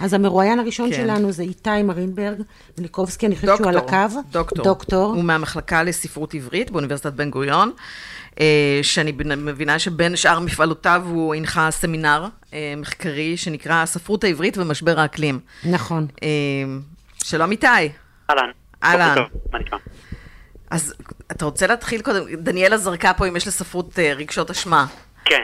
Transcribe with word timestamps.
אז 0.00 0.14
המרואיין 0.14 0.58
הראשון 0.58 0.90
כן. 0.90 0.96
שלנו 0.96 1.32
זה 1.32 1.42
איתי 1.42 1.82
מרינברג, 1.84 2.42
מליקובסקי, 2.78 3.26
אני 3.26 3.36
חושבת 3.36 3.56
שהוא 3.56 3.68
על 3.68 3.76
הקו. 3.76 4.20
דוקטור. 4.30 4.64
דוקטור. 4.64 5.14
הוא 5.14 5.24
מהמחלקה 5.24 5.82
לספרות 5.82 6.34
עברית 6.34 6.70
באוניברסיטת 6.70 7.12
בן 7.12 7.30
גוריון, 7.30 7.72
אה, 8.40 8.80
שאני 8.82 9.12
מבינה 9.36 9.78
שבין 9.78 10.16
שאר 10.16 10.40
מפעלותיו 10.40 11.02
הוא 11.06 11.34
הנחה 11.34 11.70
סמינר 11.70 12.26
אה, 12.52 12.74
מחקרי 12.76 13.36
שנקרא 13.36 13.82
הספרות 13.82 14.24
העברית 14.24 14.58
ומשבר 14.58 15.00
האקלים. 15.00 15.40
נכון. 15.64 16.06
אה, 16.22 16.28
שלום 17.24 17.50
איתי. 17.50 17.66
אהלן. 18.30 18.50
אהלן. 18.82 19.22
מה 19.52 19.58
נשמע? 19.58 19.78
אז 20.70 20.94
אתה 21.30 21.44
רוצה 21.44 21.66
להתחיל 21.66 22.02
קודם? 22.02 22.34
דניאלה 22.34 22.78
זרקה 22.78 23.14
פה 23.14 23.28
אם 23.28 23.36
יש 23.36 23.48
לספרות 23.48 23.98
רגשות 23.98 24.50
אשמה. 24.50 24.86
כן. 25.24 25.42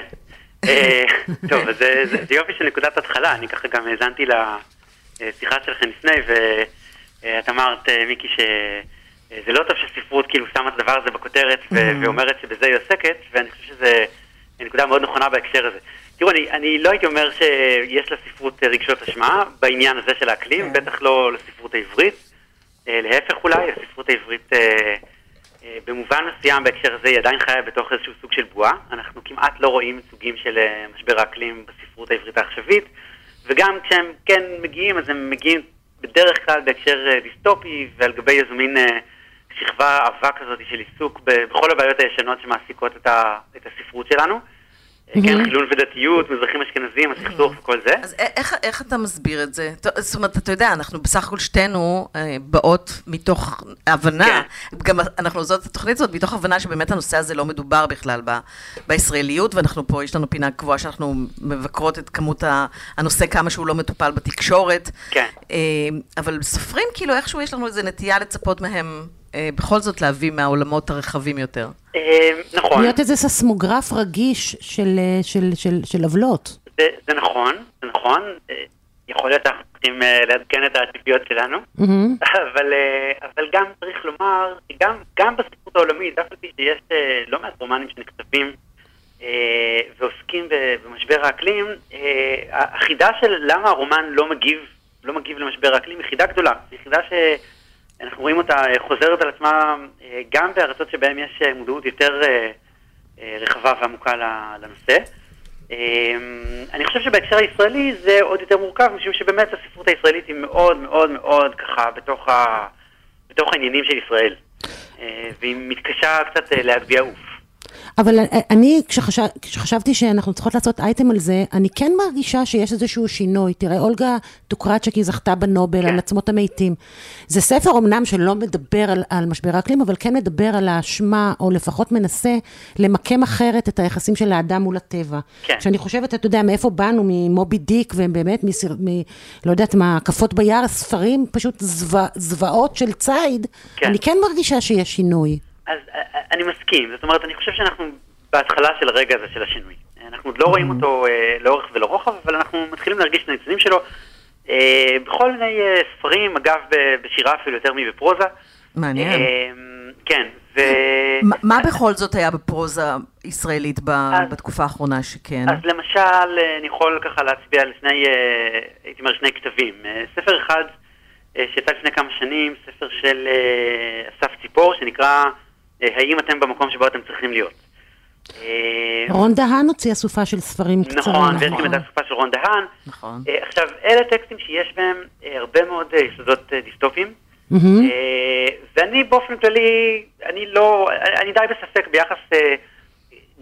אה, 0.69 1.05
טוב, 1.49 1.73
זה 1.73 2.03
זה- 2.11 2.25
זה 2.29 2.35
יופי 2.35 2.53
של 2.59 2.65
נקודת 2.67 2.99
התחלה, 2.99 3.33
אני 3.35 3.49
ככה 3.49 3.69
גם 3.69 3.87
האזנתי 3.89 4.25
לשיחה 4.27 5.57
שלכם 5.67 5.89
לפני, 5.89 6.13
ואת 6.27 7.49
אמרת, 7.49 7.89
אה, 7.89 8.05
מיקי, 8.09 8.29
שזה 8.29 9.53
לא 9.53 9.65
טוב 9.69 9.77
שספרות 9.77 10.27
כאילו 10.29 10.47
שמה 10.59 10.69
את 10.69 10.81
הדבר 10.81 10.99
הזה 11.01 11.11
בכותרת 11.11 11.61
ו- 11.73 11.77
ואומרת 12.03 12.37
שבזה 12.43 12.67
היא 12.67 12.77
עוסקת, 12.77 13.17
ואני 13.33 13.51
חושב 13.51 13.63
שזו 13.75 13.87
נקודה 14.61 14.87
מאוד 14.87 15.03
נכונה 15.03 15.29
בהקשר 15.29 15.67
הזה. 15.67 15.79
תראו, 16.19 16.31
אני, 16.31 16.51
אני 16.51 16.79
לא 16.79 16.91
הייתי 16.91 17.07
אומר 17.07 17.31
שיש 17.31 18.13
לספרות 18.13 18.63
אה, 18.63 18.69
רגשות 18.69 19.03
אשמה 19.03 19.45
בעניין 19.61 19.97
הזה 19.99 20.11
של 20.21 20.29
האקלים, 20.29 20.73
בטח 20.73 21.03
לא 21.03 21.33
לספרות 21.33 21.75
העברית. 21.75 22.15
אה, 22.89 23.01
להפך 23.03 23.35
אולי, 23.45 23.57
הספרות 23.77 24.09
העברית 24.09 24.53
אה, 24.53 24.59
אה, 24.59 24.95
במובן 25.85 26.25
מסוים 26.25 26.65
בהקשר 26.65 26.95
הזה 26.95 27.09
היא 27.09 27.19
עדיין 27.19 27.39
חיה 27.41 27.63
בתוך 27.63 27.93
איזשהו 27.93 28.13
סוג 28.21 28.33
של 28.33 28.43
בועה. 28.43 28.73
אנחנו 28.93 29.21
כמעט 29.25 29.61
לא 29.61 29.69
רואים 29.69 30.01
סוגים 30.11 30.37
של 30.37 30.59
אה, 30.59 30.87
משבר 30.95 31.19
האקלים 31.19 31.67
בספרות 31.67 32.11
העברית 32.11 32.39
העכשווית, 32.39 32.85
וגם 33.47 33.79
כשהם 33.83 34.07
כן 34.27 34.43
מגיעים, 34.63 34.99
אז 34.99 35.09
הם 35.09 35.31
מגיעים 35.31 35.61
בדרך 36.01 36.47
כלל 36.47 36.61
בהקשר 36.61 37.07
אה, 37.11 37.21
דיסטופי 37.21 37.89
ועל 37.97 38.13
גבי 38.13 38.41
איזו 38.41 38.55
מין 38.55 38.77
אה, 38.77 38.99
שכבה 39.59 39.99
עבה 39.99 40.31
כזאת 40.33 40.59
של 40.71 40.79
עיסוק 40.79 41.21
בכל 41.25 41.71
הבעיות 41.71 42.01
הישנות 42.01 42.39
שמעסיקות 42.43 42.97
את 43.57 43.67
הספרות 43.67 44.07
שלנו. 44.07 44.41
כן, 45.13 45.45
חילון 45.45 45.65
ודתיות, 45.73 46.27
מזרחים 46.31 46.61
אשכנזים, 46.63 47.13
הסכסוך 47.13 47.53
וכל 47.59 47.81
זה. 47.87 47.95
אז 48.03 48.15
איך, 48.19 48.55
איך 48.63 48.83
אתה 48.83 48.99
מסביר 48.99 49.43
את 49.43 49.55
זה? 49.55 49.73
זאת 49.99 50.15
אומרת, 50.15 50.37
אתה 50.37 50.53
יודע, 50.53 50.73
אנחנו 50.73 51.03
בסך 51.03 51.27
הכל 51.27 51.39
שתינו 51.39 52.09
אה, 52.17 52.37
באות 52.41 53.03
מתוך 53.07 53.63
הבנה, 53.87 54.25
כן. 54.71 54.77
גם 54.83 55.01
אנחנו 55.19 55.41
עושות 55.41 55.61
את 55.61 55.67
התוכנית 55.67 55.97
הזאת 55.97 56.15
מתוך 56.15 56.33
הבנה 56.33 56.61
שבאמת 56.61 56.91
הנושא 56.91 57.17
הזה 57.17 57.35
לא 57.35 57.45
מדובר 57.45 57.87
בכלל 57.87 58.21
ב, 58.25 58.39
בישראליות, 58.89 59.55
ואנחנו 59.55 59.87
פה, 59.87 60.05
יש 60.05 60.17
לנו 60.17 60.31
פינה 60.31 60.51
קבועה 60.51 60.79
שאנחנו 60.79 61.15
מבקרות 61.41 61.99
את 61.99 62.11
כמות 62.11 62.43
ה- 62.43 62.67
הנושא, 62.97 63.27
כמה 63.27 63.51
שהוא 63.51 63.67
לא 63.67 63.75
מטופל 63.75 64.11
בתקשורת. 64.11 64.91
כן. 65.11 65.27
אה, 65.51 65.57
אבל 66.17 66.43
סופרים, 66.43 66.87
כאילו, 66.95 67.15
איכשהו 67.15 67.41
יש 67.41 67.55
לנו 67.55 67.67
איזו 67.67 67.83
נטייה 67.83 68.19
לצפות 68.19 68.61
מהם 68.61 69.07
אה, 69.35 69.49
בכל 69.55 69.81
זאת 69.81 70.01
להביא 70.01 70.31
מהעולמות 70.31 70.91
הרחבים 70.91 71.39
יותר. 71.39 71.69
אה, 71.95 72.31
נכון. 72.55 72.83
להיות 72.83 72.99
איזה 72.99 73.17
ססמוגרף 73.17 73.93
רגיש 73.93 74.57
של, 74.61 74.99
אה, 74.99 75.23
של, 75.23 75.55
של, 75.55 75.85
של 75.85 76.05
עוולות. 76.05 76.59
זה, 76.81 76.89
זה 77.07 77.15
נכון, 77.15 77.55
זה 77.83 77.89
נכון. 77.89 78.23
אה, 78.51 78.55
יכול 79.09 79.31
להיות 79.31 79.43
שאנחנו 79.45 79.65
צריכים 79.73 80.03
אה, 80.03 80.21
לעדכן 80.29 80.67
את 80.67 80.77
הציפיות 80.77 81.23
שלנו. 81.29 81.59
אבל, 82.35 82.73
אבל 83.23 83.49
גם 83.53 83.65
צריך 83.81 84.05
לומר, 84.05 84.55
שגם 84.73 84.97
גם 85.19 85.37
בספרות 85.37 85.77
העולמית, 85.77 86.19
אף 86.19 86.27
על 86.31 86.37
פי 86.41 86.53
שיש 86.57 86.79
לא 87.27 87.43
מעט 87.43 87.53
רומנים 87.59 87.89
שנכתבים 87.89 88.53
ועוסקים 89.99 90.49
במשבר 90.85 91.17
האקלים, 91.23 91.67
החידה 92.51 93.09
של 93.21 93.35
למה 93.41 93.69
הרומן 93.69 94.05
לא 94.09 94.31
מגיב, 94.31 94.59
לא 95.05 95.15
מגיב 95.15 95.39
למשבר 95.39 95.75
האקלים 95.75 95.99
היא 95.99 96.07
חידה 96.07 96.27
גדולה. 96.27 96.53
היא 96.71 96.79
חידה 96.85 96.99
שאנחנו 97.99 98.23
רואים 98.23 98.37
אותה 98.37 98.57
אה, 98.57 98.75
חוזרת 98.89 99.23
על 99.23 99.29
עצמה 99.29 99.77
אה, 100.03 100.21
גם 100.35 100.51
בארצות 100.57 100.91
שבהן 100.91 101.19
יש 101.19 101.43
אה, 101.43 101.55
מודעות 101.55 101.85
יותר 101.85 102.21
רחבה 103.41 103.73
ועמוקה 103.81 104.13
לנושא. 104.61 104.97
אני 106.73 106.85
חושב 106.85 107.01
שבהקשר 107.01 107.37
הישראלי 107.37 107.95
זה 108.03 108.19
עוד 108.23 108.41
יותר 108.41 108.57
מורכב, 108.57 108.91
משום 108.97 109.13
שבאמת 109.13 109.49
הספרות 109.53 109.89
הישראלית 109.89 110.27
היא 110.27 110.37
מאוד 110.37 110.77
מאוד 110.77 111.11
מאוד 111.11 111.55
ככה 111.55 111.91
בתוך, 111.91 112.29
ה... 112.29 112.67
בתוך 113.31 113.53
העניינים 113.53 113.85
של 113.85 113.99
ישראל. 113.99 114.35
והיא 115.41 115.57
מתקשה 115.59 116.19
קצת 116.25 116.45
להגביה 116.53 117.01
עוף. 117.01 117.34
אבל 117.99 118.19
אני, 118.51 118.83
כשחשב, 118.89 119.27
כשחשבתי 119.43 119.95
שאנחנו 119.95 120.33
צריכות 120.33 120.55
לעשות 120.55 120.81
אייטם 120.81 121.11
על 121.11 121.19
זה, 121.19 121.45
אני 121.53 121.69
כן 121.71 121.93
מרגישה 122.05 122.47
שיש 122.47 122.73
איזשהו 122.73 123.09
שינוי. 123.09 123.55
תראה, 123.55 123.81
אולגה 123.81 124.17
טוקרצ'קי 124.49 125.05
זכתה 125.05 125.35
בנובל 125.35 125.83
כן. 125.83 125.89
על 125.89 125.99
עצמות 125.99 126.29
המתים. 126.29 126.75
זה 127.27 127.41
ספר 127.41 127.79
אמנם 127.79 128.05
שלא 128.05 128.35
מדבר 128.35 128.91
על, 128.91 129.03
על 129.11 129.27
משבר 129.27 129.57
האקלים, 129.57 129.81
אבל 129.81 129.95
כן 129.99 130.15
מדבר 130.15 130.51
על 130.57 130.69
האשמה, 130.69 131.33
או 131.41 131.51
לפחות 131.51 131.93
מנסה 131.93 132.37
למקם 132.79 133.23
אחרת 133.23 133.69
את 133.69 133.79
היחסים 133.79 134.17
של 134.17 134.33
האדם 134.33 134.63
מול 134.63 134.77
הטבע. 134.77 135.21
כן. 135.43 135.61
שאני 135.61 135.79
חושבת, 135.79 136.15
אתה 136.15 136.27
יודע, 136.27 136.43
מאיפה 136.43 136.71
באנו, 136.71 137.03
ממובי 137.07 137.59
דיק, 137.59 137.93
והם 137.97 138.13
באמת, 138.13 138.45
מסיר, 138.45 138.77
מ, 138.81 138.87
לא 139.47 139.51
יודעת 139.51 139.75
מה, 139.75 139.97
הקפות 139.97 140.35
ביער, 140.35 140.69
ספרים, 140.69 141.27
פשוט 141.31 141.55
זווע, 141.61 142.07
זוועות 142.15 142.77
של 142.77 142.93
ציד. 142.93 143.47
כן. 143.77 143.87
אני 143.87 143.99
כן 143.99 144.17
מרגישה 144.29 144.61
שיש 144.61 144.97
שינוי. 144.97 145.39
אז 145.67 145.79
אה, 145.95 146.14
אני 146.35 146.43
מסכים, 146.43 146.91
זאת 146.95 147.03
אומרת, 147.03 147.25
אני 147.25 147.35
חושב 147.35 147.53
שאנחנו 147.53 147.85
בהתחלה 148.33 148.69
של 148.81 148.89
הרגע 148.89 149.17
הזה 149.17 149.27
של 149.35 149.43
השינוי. 149.43 149.75
אנחנו 150.09 150.31
עוד 150.31 150.39
לא 150.39 150.47
רואים 150.47 150.71
אותו 150.71 151.07
אה, 151.07 151.37
לאורך 151.41 151.65
ולרוחב, 151.73 152.13
אבל 152.25 152.35
אנחנו 152.35 152.67
מתחילים 152.73 152.99
להרגיש 152.99 153.23
את 153.25 153.29
הניצנים 153.29 153.59
שלו 153.59 153.81
אה, 154.49 154.97
בכל 155.07 155.33
מיני 155.33 155.61
אה, 155.61 155.81
ספרים, 155.99 156.37
אגב, 156.37 156.59
בשירה 157.05 157.35
אפילו 157.43 157.57
יותר 157.57 157.73
מבפרוזה. 157.73 158.25
מעניין. 158.77 159.21
אה, 159.21 159.51
כן, 160.07 160.27
ו... 160.57 160.61
מה- 161.23 161.37
מה 161.43 161.59
בכל 161.67 161.93
זאת 161.93 162.15
היה 162.15 162.31
בפרוזה 162.31 162.83
ישראלית 163.25 163.81
ב- 163.81 163.91
אז- 163.91 164.31
בתקופה 164.31 164.63
האחרונה 164.63 165.03
שכן? 165.03 165.45
אז 165.49 165.65
למשל, 165.65 165.99
אה, 166.39 166.57
אני 166.59 166.67
יכול 166.67 167.01
ככה 167.05 167.23
להצביע 167.23 167.63
על 167.63 167.73
שני, 167.81 168.05
אה, 168.07 168.61
הייתי 168.85 169.01
אומר 169.01 169.13
שני 169.19 169.33
כתבים. 169.33 169.75
אה, 169.85 170.03
ספר 170.17 170.39
אחד 170.47 170.65
שיצא 171.55 171.73
לפני 171.79 171.93
כמה 171.93 172.09
שנים, 172.19 172.55
ספר 172.67 172.89
של 173.01 173.29
אסף 174.11 174.31
ציפור, 174.43 174.75
שנקרא 174.81 175.25
האם 175.83 176.19
אתם 176.19 176.41
במקום 176.41 176.71
שבו 176.71 176.87
אתם 176.87 176.99
צריכים 177.07 177.33
להיות. 177.33 177.53
אה, 178.43 179.07
רון 179.11 179.35
דהן 179.35 179.67
הוציא 179.69 179.93
אסופה 179.93 180.27
של 180.27 180.41
ספרים 180.41 180.85
קצרים. 180.85 180.99
נכון, 180.99 181.37
ויש 181.41 181.53
גם 181.53 181.67
את 181.67 181.73
האסופה 181.73 182.01
של 182.09 182.15
רון 182.15 182.31
דהן. 182.31 182.65
נכון. 182.87 183.23
אה, 183.29 183.39
עכשיו, 183.49 183.69
אלה 183.85 184.05
טקסטים 184.05 184.39
שיש 184.39 184.73
בהם 184.77 184.97
אה, 185.25 185.39
הרבה 185.39 185.65
מאוד 185.65 185.87
אה, 185.95 186.01
יסודות 186.01 186.53
אה, 186.53 186.61
דיסטופיים. 186.61 187.13
אה, 187.53 187.59
ואני 188.77 189.05
באופן 189.05 189.37
כללי, 189.37 190.03
אני 190.27 190.47
לא, 190.53 190.89
אני 191.23 191.33
די 191.33 191.41
בספק 191.51 191.89
ביחס, 191.93 192.17
אה, 192.33 192.55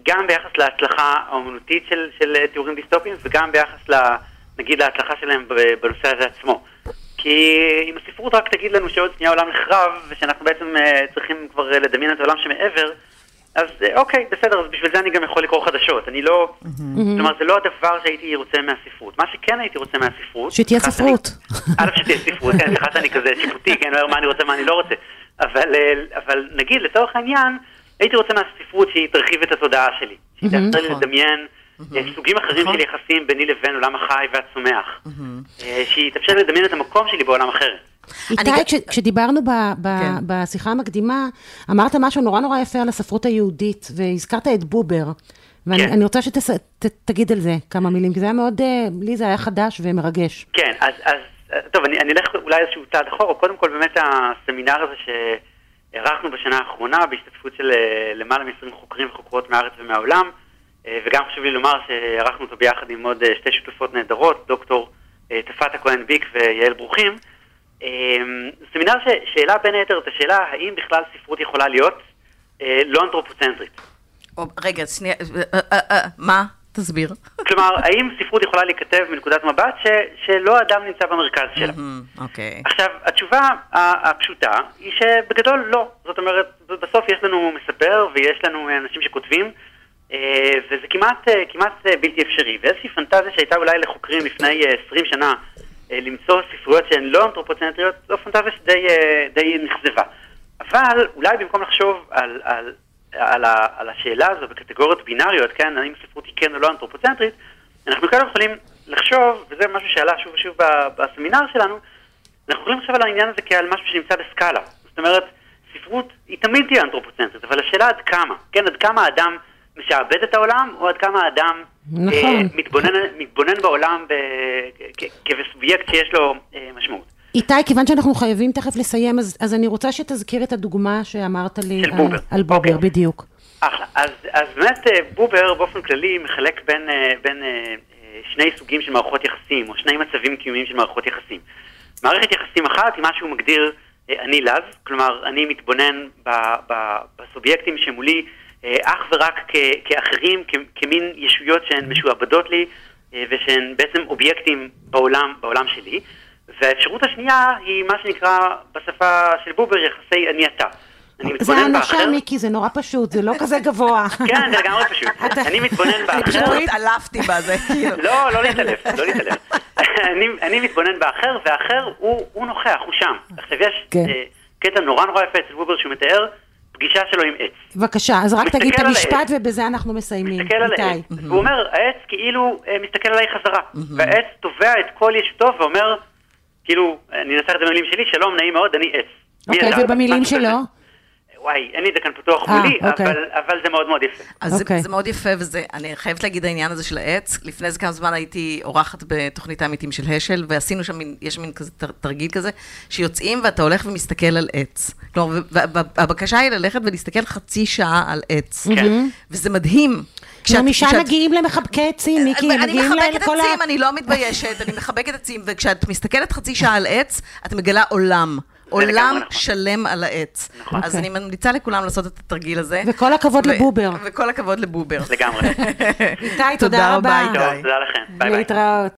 גם 0.07 0.27
ביחס 0.27 0.57
להצלחה 0.57 1.15
האומנותית 1.29 1.83
של, 1.89 2.09
של 2.19 2.35
אה, 2.35 2.47
תיאורים 2.47 2.75
דיסטופיים 2.75 3.15
וגם 3.23 3.51
ביחס, 3.51 3.89
נגיד, 4.59 4.79
להצלחה 4.79 5.13
שלהם 5.19 5.45
בנושא 5.81 6.07
הזה 6.15 6.25
עצמו. 6.25 6.63
כי 7.23 7.57
אם 7.89 7.95
הספרות 7.97 8.35
רק 8.35 8.55
תגיד 8.55 8.71
לנו 8.71 8.89
שעוד 8.89 9.11
שנייה 9.17 9.31
העולם 9.31 9.49
נחרב, 9.49 9.91
ושאנחנו 10.09 10.45
בעצם 10.45 10.77
אה, 10.77 11.01
צריכים 11.13 11.37
כבר 11.53 11.73
אה, 11.73 11.79
לדמיין 11.79 12.11
את 12.11 12.19
העולם 12.19 12.35
שמעבר, 12.37 12.91
אז 13.55 13.67
אה, 13.83 13.99
אוקיי, 13.99 14.25
בסדר, 14.31 14.59
אז 14.59 14.65
בשביל 14.71 14.91
זה 14.93 14.99
אני 14.99 15.09
גם 15.09 15.23
יכול 15.23 15.43
לקרוא 15.43 15.65
חדשות. 15.65 16.07
אני 16.07 16.21
לא, 16.21 16.53
כלומר, 17.17 17.31
זה 17.39 17.45
לא 17.45 17.57
הדבר 17.57 17.99
שהייתי 18.03 18.35
רוצה 18.35 18.57
מהספרות. 18.61 19.17
מה 19.17 19.23
שכן 19.31 19.59
הייתי 19.59 19.77
רוצה 19.77 19.97
מהספרות... 19.97 20.51
שתהיה 20.51 20.79
ספרות. 20.79 21.29
א', 21.79 21.87
שתהיה 21.95 22.17
ספרות, 22.17 22.55
כן, 22.59 22.67
סליחה 22.67 22.85
שאני 22.93 23.09
כזה 23.09 23.29
שיפוטי, 23.41 23.77
כן, 23.77 23.91
אומר 23.93 24.07
מה 24.07 24.17
אני 24.17 24.27
רוצה, 24.27 24.43
מה 24.43 24.53
אני 24.53 24.65
לא 24.65 24.73
רוצה. 24.73 24.95
אבל, 25.41 25.69
אבל 26.15 26.47
נגיד, 26.55 26.81
לצורך 26.81 27.15
העניין, 27.15 27.57
הייתי 27.99 28.15
רוצה 28.15 28.33
מהספרות 28.33 28.89
שהיא 28.91 29.07
תרחיב 29.13 29.41
את 29.41 29.51
התודעה 29.51 29.87
שלי. 29.99 30.15
שהיא 30.39 30.49
תאפשר 30.49 30.81
לי 30.81 30.89
נכון. 30.89 31.01
לדמיין 31.01 31.47
אה, 31.95 32.01
סוגים 32.15 32.37
אחרים 32.37 32.61
נכון. 32.61 32.73
של 32.73 32.79
יחסים 32.81 33.27
ביני 33.27 33.45
לבין 33.45 33.75
עולם 33.75 33.95
החי 33.95 34.25
והצומח. 34.33 34.85
אה, 35.63 35.83
שהיא 35.85 36.11
תאפשר 36.13 36.33
לי 36.35 36.43
לדמיין 36.43 36.65
את 36.65 36.73
המקום 36.73 37.07
שלי 37.07 37.23
בעולם 37.23 37.49
אחר. 37.49 37.75
איתי, 38.31 38.51
אני- 38.51 38.65
כש, 38.65 38.73
כשדיברנו 38.89 39.43
ב, 39.43 39.49
ב, 39.81 39.87
כן. 40.01 40.13
בשיחה 40.27 40.71
המקדימה, 40.71 41.27
אמרת 41.71 41.95
משהו 41.99 42.21
נורא 42.21 42.39
נורא 42.39 42.59
יפה 42.59 42.79
על 42.79 42.89
הספרות 42.89 43.25
היהודית, 43.25 43.87
והזכרת 43.95 44.47
את 44.47 44.63
בובר. 44.63 45.05
ואני 45.67 45.87
כן. 45.87 46.03
רוצה 46.03 46.19
שתגיד 46.21 47.31
על 47.31 47.39
זה 47.39 47.55
כמה 47.69 47.89
מילים, 47.89 48.13
כי 48.13 48.19
זה 48.19 48.25
היה 48.25 48.33
מאוד, 48.33 48.61
אה, 48.61 48.87
לי 49.01 49.17
זה 49.17 49.25
היה 49.27 49.37
חדש 49.37 49.81
ומרגש. 49.83 50.45
כן, 50.53 50.71
אז, 50.79 50.93
אז 51.05 51.13
אה, 51.53 51.59
טוב, 51.71 51.83
אני, 51.85 51.99
אני 51.99 52.11
אלך 52.11 52.35
אולי 52.43 52.57
איזשהו 52.61 52.81
צעד 52.91 53.05
אחורה. 53.07 53.33
קודם 53.33 53.57
כל, 53.57 53.69
באמת 53.69 53.97
הסמינר 53.97 54.75
הזה 54.83 54.93
שערכנו 55.05 56.31
בשנה 56.31 56.57
האחרונה, 56.57 56.97
בהשתתפות 57.05 57.51
של 57.57 57.71
למעלה 58.15 58.43
מ-20 58.43 58.71
חוקרים 58.79 59.07
וחוקרות 59.13 59.49
מהארץ 59.49 59.73
ומהעולם, 59.79 60.29
וגם 60.85 61.23
חשוב 61.31 61.43
לי 61.43 61.51
לומר 61.51 61.73
שערכנו 61.87 62.45
אותו 62.45 62.57
ביחד 62.57 62.89
עם 62.89 63.03
עוד 63.05 63.23
אה, 63.23 63.29
שתי 63.35 63.51
שותפות 63.51 63.93
נהדרות, 63.93 64.45
דוקטור 64.47 64.91
אה, 65.31 65.41
תפת 65.41 65.75
הכהן 65.75 66.05
ביק 66.05 66.25
ויעל 66.33 66.73
ברוכים. 66.73 67.15
אה, 67.83 67.89
סמינר 68.73 68.93
ששאלה 69.03 69.57
בין 69.57 69.75
היתר 69.75 69.99
את 69.99 70.07
השאלה 70.07 70.37
האם 70.37 70.75
בכלל 70.75 71.03
ספרות 71.13 71.39
יכולה 71.39 71.67
להיות 71.67 72.01
אה, 72.61 72.81
לא 72.87 73.01
אנתרופוצנטרית. 73.03 73.81
רגע, 74.63 74.85
שנייה, 74.85 75.15
אה, 75.53 75.59
אה, 75.73 75.79
אה, 75.91 76.07
מה? 76.17 76.43
תסביר. 76.71 77.09
כלומר, 77.47 77.75
האם 77.83 78.09
ספרות 78.19 78.43
יכולה 78.43 78.63
להיכתב 78.63 79.05
מנקודת 79.11 79.43
מבט 79.43 79.75
ש, 79.83 79.87
שלא 80.25 80.57
האדם 80.57 80.81
נמצא 80.85 81.05
במרכז 81.05 81.47
שלה? 81.55 81.73
אוקיי. 82.21 82.61
עכשיו, 82.65 82.87
התשובה 83.03 83.49
הפשוטה 83.73 84.51
היא 84.79 84.91
שבגדול 84.91 85.69
לא. 85.73 85.91
זאת 86.05 86.17
אומרת, 86.17 86.45
בסוף 86.67 87.05
יש 87.09 87.17
לנו 87.23 87.51
מספר 87.51 88.07
ויש 88.15 88.39
לנו 88.43 88.69
אנשים 88.77 89.01
שכותבים, 89.01 89.45
אה, 89.45 89.51
וזה 90.69 90.87
כמעט, 90.89 91.27
אה, 91.27 91.43
כמעט 91.49 91.87
אה, 91.87 91.97
בלתי 91.97 92.21
אפשרי. 92.21 92.57
ואיזושהי 92.61 92.89
פנטזיה 92.89 93.31
שהייתה 93.35 93.55
אולי 93.55 93.77
לחוקרים 93.77 94.25
לפני 94.25 94.65
אה, 94.65 94.73
20 94.87 95.05
שנה, 95.05 95.33
אה, 95.91 95.99
למצוא 96.01 96.41
ספרויות 96.53 96.83
שהן 96.89 97.03
לא 97.03 97.25
אנתרופוצנטריות, 97.25 97.95
זו 98.07 98.17
פנטזיה 98.17 98.51
שדי 98.51 98.87
אה, 98.89 99.27
די 99.33 99.57
נכזבה. 99.63 100.03
אבל 100.61 101.07
אולי 101.15 101.37
במקום 101.37 101.61
לחשוב 101.61 102.07
על, 102.11 102.41
על, 102.43 102.73
על, 103.11 103.45
ה, 103.45 103.67
על 103.77 103.89
השאלה 103.89 104.27
הזו 104.31 104.47
בקטגוריות 104.47 105.05
בינאריות, 105.05 105.51
כן, 105.51 105.77
האם 105.77 105.93
ספרות 106.03 106.25
היא 106.25 106.33
כן 106.35 106.55
או 106.55 106.59
לא 106.59 106.69
אנתרופוצנטרית, 106.69 107.33
אנחנו 107.87 108.07
כאן 108.07 108.19
יכולים 108.27 108.51
לחשוב, 108.87 109.45
וזה 109.49 109.67
משהו 109.67 109.89
שעלה 109.89 110.11
שוב 110.23 110.33
ושוב 110.33 110.55
בסמינר 110.97 111.39
שלנו, 111.53 111.79
אנחנו 112.49 112.61
יכולים 112.61 112.79
לחשוב 112.79 112.95
על 112.95 113.01
העניין 113.01 113.29
הזה 113.29 113.41
כעל 113.45 113.69
משהו 113.69 113.87
שנמצא 113.87 114.15
בסקאלה. 114.15 114.59
זאת 114.89 114.97
אומרת, 114.97 115.23
ספרות 115.73 116.13
היא 116.27 116.37
תמיד 116.41 116.65
תהיה 116.67 116.81
אנתרופוצנטרית, 116.81 117.43
אבל 117.43 117.59
השאלה 117.59 117.89
עד 117.89 118.01
כמה, 118.05 118.35
כן, 118.51 118.67
עד 118.67 118.77
כמה 118.77 119.03
האדם 119.03 119.37
משעבד 119.77 120.23
את 120.23 120.33
העולם, 120.33 120.75
או 120.79 120.87
עד 120.87 120.97
כמה 120.97 121.21
האדם 121.21 121.63
נכון. 121.93 122.13
אה, 122.13 122.41
מתבונן, 122.55 122.89
מתבונן 123.17 123.61
בעולם 123.61 124.05
ב, 124.09 124.13
כ- 124.97 125.05
כ- 125.05 125.25
כסובייקט 125.25 125.89
שיש 125.89 126.13
לו 126.13 126.33
אה, 126.55 126.69
משמעות. 126.77 127.05
איתי, 127.35 127.53
כיוון 127.65 127.87
שאנחנו 127.87 128.13
חייבים 128.13 128.51
תכף 128.51 128.75
לסיים, 128.75 129.19
אז, 129.19 129.37
אז 129.41 129.53
אני 129.53 129.67
רוצה 129.67 129.91
שתזכיר 129.91 130.43
את 130.43 130.53
הדוגמה 130.53 131.03
שאמרת 131.03 131.59
לי 131.59 131.83
על, 131.83 131.91
בובר. 131.91 132.17
על 132.31 132.43
בובר, 132.43 132.73
אוקיי. 132.75 132.89
בדיוק. 132.89 133.25
אחלה. 133.61 133.85
אז, 133.95 134.09
אז 134.33 134.47
באמת 134.55 134.87
אה, 134.87 134.99
בובר 135.15 135.53
באופן 135.53 135.81
כללי 135.81 136.17
מחלק 136.17 136.61
בין, 136.65 136.89
אה, 136.89 137.11
בין 137.23 137.43
אה, 137.43 137.47
אה, 137.47 138.19
שני 138.33 138.51
סוגים 138.57 138.81
של 138.81 138.91
מערכות 138.91 139.21
יחסים, 139.25 139.69
או 139.69 139.77
שני 139.77 139.97
מצבים 139.97 140.35
קיומיים 140.35 140.65
של 140.65 140.75
מערכות 140.75 141.07
יחסים. 141.07 141.39
מערכת 142.03 142.31
יחסים 142.31 142.65
אחת 142.65 142.95
היא 142.95 143.01
מה 143.01 143.09
שהוא 143.17 143.29
מגדיר 143.29 143.71
אה, 144.09 144.15
אני 144.23 144.41
לז, 144.41 144.63
כלומר 144.83 145.21
אני 145.25 145.45
מתבונן 145.45 146.07
ב, 146.25 146.29
ב, 146.69 146.73
בסובייקטים 147.19 147.77
שמולי 147.77 148.25
אה, 148.25 148.42
אך 148.83 149.11
ורק 149.11 149.39
כ, 149.47 149.55
כאחרים, 149.85 150.43
כ, 150.47 150.55
כמין 150.75 151.13
ישויות 151.15 151.61
שהן 151.65 151.89
משועבדות 151.89 152.49
לי, 152.49 152.65
אה, 153.13 153.23
ושהן 153.29 153.73
בעצם 153.77 154.07
אובייקטים 154.07 154.69
בעולם, 154.89 155.33
בעולם 155.39 155.65
שלי. 155.67 155.99
והאפשרות 156.61 157.03
השנייה 157.03 157.51
היא 157.65 157.83
מה 157.83 157.93
שנקרא 158.03 158.37
בשפה 158.75 159.29
של 159.45 159.51
בובר 159.51 159.77
יחסי 159.77 160.29
אני 160.29 160.45
אתה. 160.45 160.65
אני 161.19 161.33
זה 161.39 161.53
באחר. 161.73 162.09
מיקי, 162.09 162.37
זה 162.39 162.49
נורא 162.49 162.67
פשוט, 162.73 163.11
זה 163.11 163.21
לא 163.21 163.33
כזה 163.39 163.59
גבוה. 163.59 164.05
כן, 164.27 164.51
זה 164.51 164.57
לגמרי 164.59 164.83
פשוט. 164.89 165.09
אני 165.47 165.59
מתבונן 165.59 165.91
אני 166.09 166.23
פשוט 166.23 166.41
באחר. 166.41 166.53
התעלפתי 166.53 167.19
בזה, 167.21 167.55
כאילו. 167.67 167.97
לא, 168.03 168.31
לא 168.33 168.43
להתעלף, 168.43 168.85
לא 168.97 169.05
להתעלף. 169.05 169.37
אני, 170.03 170.25
אני 170.41 170.59
מתבונן 170.59 170.99
באחר, 170.99 171.37
והאחר 171.45 171.91
הוא, 171.97 172.27
הוא 172.33 172.45
נוכח, 172.47 172.79
הוא 172.85 172.93
שם. 172.93 173.15
עכשיו 173.37 173.57
יש 173.61 173.85
כן. 173.91 174.05
אה, 174.09 174.23
קטע 174.59 174.81
נורא 174.81 175.05
נורא 175.05 175.23
יפה 175.23 175.39
אצל 175.39 175.53
בובר 175.53 175.77
שהוא 175.77 175.91
מתאר 175.91 176.27
פגישה 176.83 177.01
שלו 177.11 177.23
עם 177.23 177.33
עץ. 177.39 177.75
בבקשה, 177.75 178.19
אז 178.23 178.33
רק 178.33 178.49
תגיד 178.49 178.73
את 178.73 178.79
המשפט. 178.79 179.31
ובזה 179.35 179.67
אנחנו 179.67 179.93
מסיימים. 179.93 180.39
מסתכל 180.41 180.55
על. 180.55 180.71
העץ, 180.77 181.05
והוא 181.09 181.37
אומר, 181.37 181.67
העץ 181.71 181.95
כאילו 182.07 182.61
אה, 182.67 182.75
מסתכל 182.83 183.09
עליי 183.09 183.25
חזרה. 183.27 183.61
והעץ 183.97 184.25
תובע 184.39 184.73
את 184.79 184.85
כל 184.93 185.13
ישותו 185.15 185.45
ואומר, 185.59 185.95
כאילו, 186.63 186.97
אני 187.11 187.37
אנסח 187.37 187.49
את 187.55 187.59
זה 187.59 187.65
במילים 187.65 187.85
שלי, 187.91 188.03
שלום, 188.05 188.35
נעים 188.35 188.53
מאוד, 188.53 188.75
אני 188.75 188.91
עץ. 188.93 189.05
אוקיי? 189.47 189.83
ובמילים. 189.83 190.25
שלו? 190.25 190.49
וואי, 191.43 191.71
אין 191.73 191.83
לי 191.83 191.89
את 191.89 191.93
זה 191.93 191.99
כאן 192.03 192.11
פתוח 192.21 192.49
אה, 192.49 192.57
מולי, 192.57 192.77
אוקיי. 192.83 193.05
אבל, 193.05 193.15
אבל 193.33 193.57
זה 193.63 193.69
מאוד 193.69 193.87
מאוד 193.87 194.03
יפה. 194.03 194.23
אז 194.41 194.61
אוקיי. 194.61 194.77
זה, 194.77 194.83
זה 194.83 194.89
מאוד 194.89 195.07
יפה, 195.07 195.29
וזה, 195.37 195.63
אני 195.73 195.95
חייבת 195.95 196.23
להגיד 196.23 196.45
העניין 196.45 196.71
הזה 196.71 196.83
של 196.83 196.97
העץ. 196.97 197.39
לפני 197.43 197.67
איזה 197.67 197.79
כמה 197.79 197.91
זמן 197.91 198.13
הייתי 198.13 198.61
אורחת 198.63 199.03
בתוכנית 199.07 199.61
העמיתים 199.61 199.91
של 199.91 200.03
השל, 200.13 200.45
ועשינו 200.47 200.83
שם, 200.83 200.97
מין, 200.97 201.15
יש 201.21 201.39
מין 201.39 201.53
כזה 201.53 201.71
תר, 201.71 201.87
תרגיל 202.01 202.31
כזה, 202.31 202.49
שיוצאים 202.89 203.41
ואתה 203.43 203.63
הולך 203.63 203.85
ומסתכל 203.85 204.37
על 204.37 204.49
עץ. 204.53 204.91
כלומר, 205.13 205.39
והבקשה 205.51 206.39
היא 206.39 206.49
ללכת 206.49 206.81
ולהסתכל 206.83 207.25
חצי 207.25 207.65
שעה 207.65 208.03
על 208.07 208.21
עץ. 208.29 208.67
כן. 208.75 209.07
וזה 209.31 209.49
מדהים. 209.49 210.03
נו, 210.53 210.63
משם 210.63 210.87
מגיעים 210.99 211.33
למחבקי 211.33 211.89
עצים, 211.89 212.23
מיקי, 212.23 212.51
אני 212.51 212.57
מגיעים 212.57 212.91
מחבקת 212.91 213.21
לכל 213.21 213.39
ה... 213.39 213.43
עצים, 213.43 213.61
אני 213.61 213.77
לא 213.77 213.95
מתביישת, 213.95 214.61
אני 214.61 214.77
מחבקת 214.77 215.13
עצים, 215.13 215.41
וכשאת 215.45 215.89
מסתכלת 215.89 216.31
חצי 216.31 216.55
שעה 216.55 216.75
על 216.75 216.85
עץ, 216.89 217.21
את 217.45 217.53
מגלה 217.53 217.83
עולם. 217.89 218.39
עולם 218.73 219.15
נכון. 219.17 219.27
שלם 219.31 219.85
על 219.85 220.03
העץ. 220.03 220.49
נכון. 220.61 220.79
אז 220.83 220.95
אוקיי. 220.95 220.99
אני 220.99 221.19
ממליצה 221.19 221.51
לכולם 221.51 221.83
לעשות 221.83 222.05
את 222.07 222.19
התרגיל 222.19 222.59
הזה. 222.59 222.83
וכל 222.87 223.13
הכבוד 223.13 223.47
ו- 223.47 223.49
לבובר. 223.49 223.91
וכל 224.03 224.29
הכבוד 224.29 224.59
לבובר. 224.59 224.99
לגמרי. 225.09 225.47
איתי, 226.21 226.43
תודה 226.59 226.95
רבה. 226.95 227.21
תודה 227.33 227.49
לכם. 227.79 228.17
ביי 228.17 228.29
ביי. 228.29 228.37
להתראות. 228.37 228.91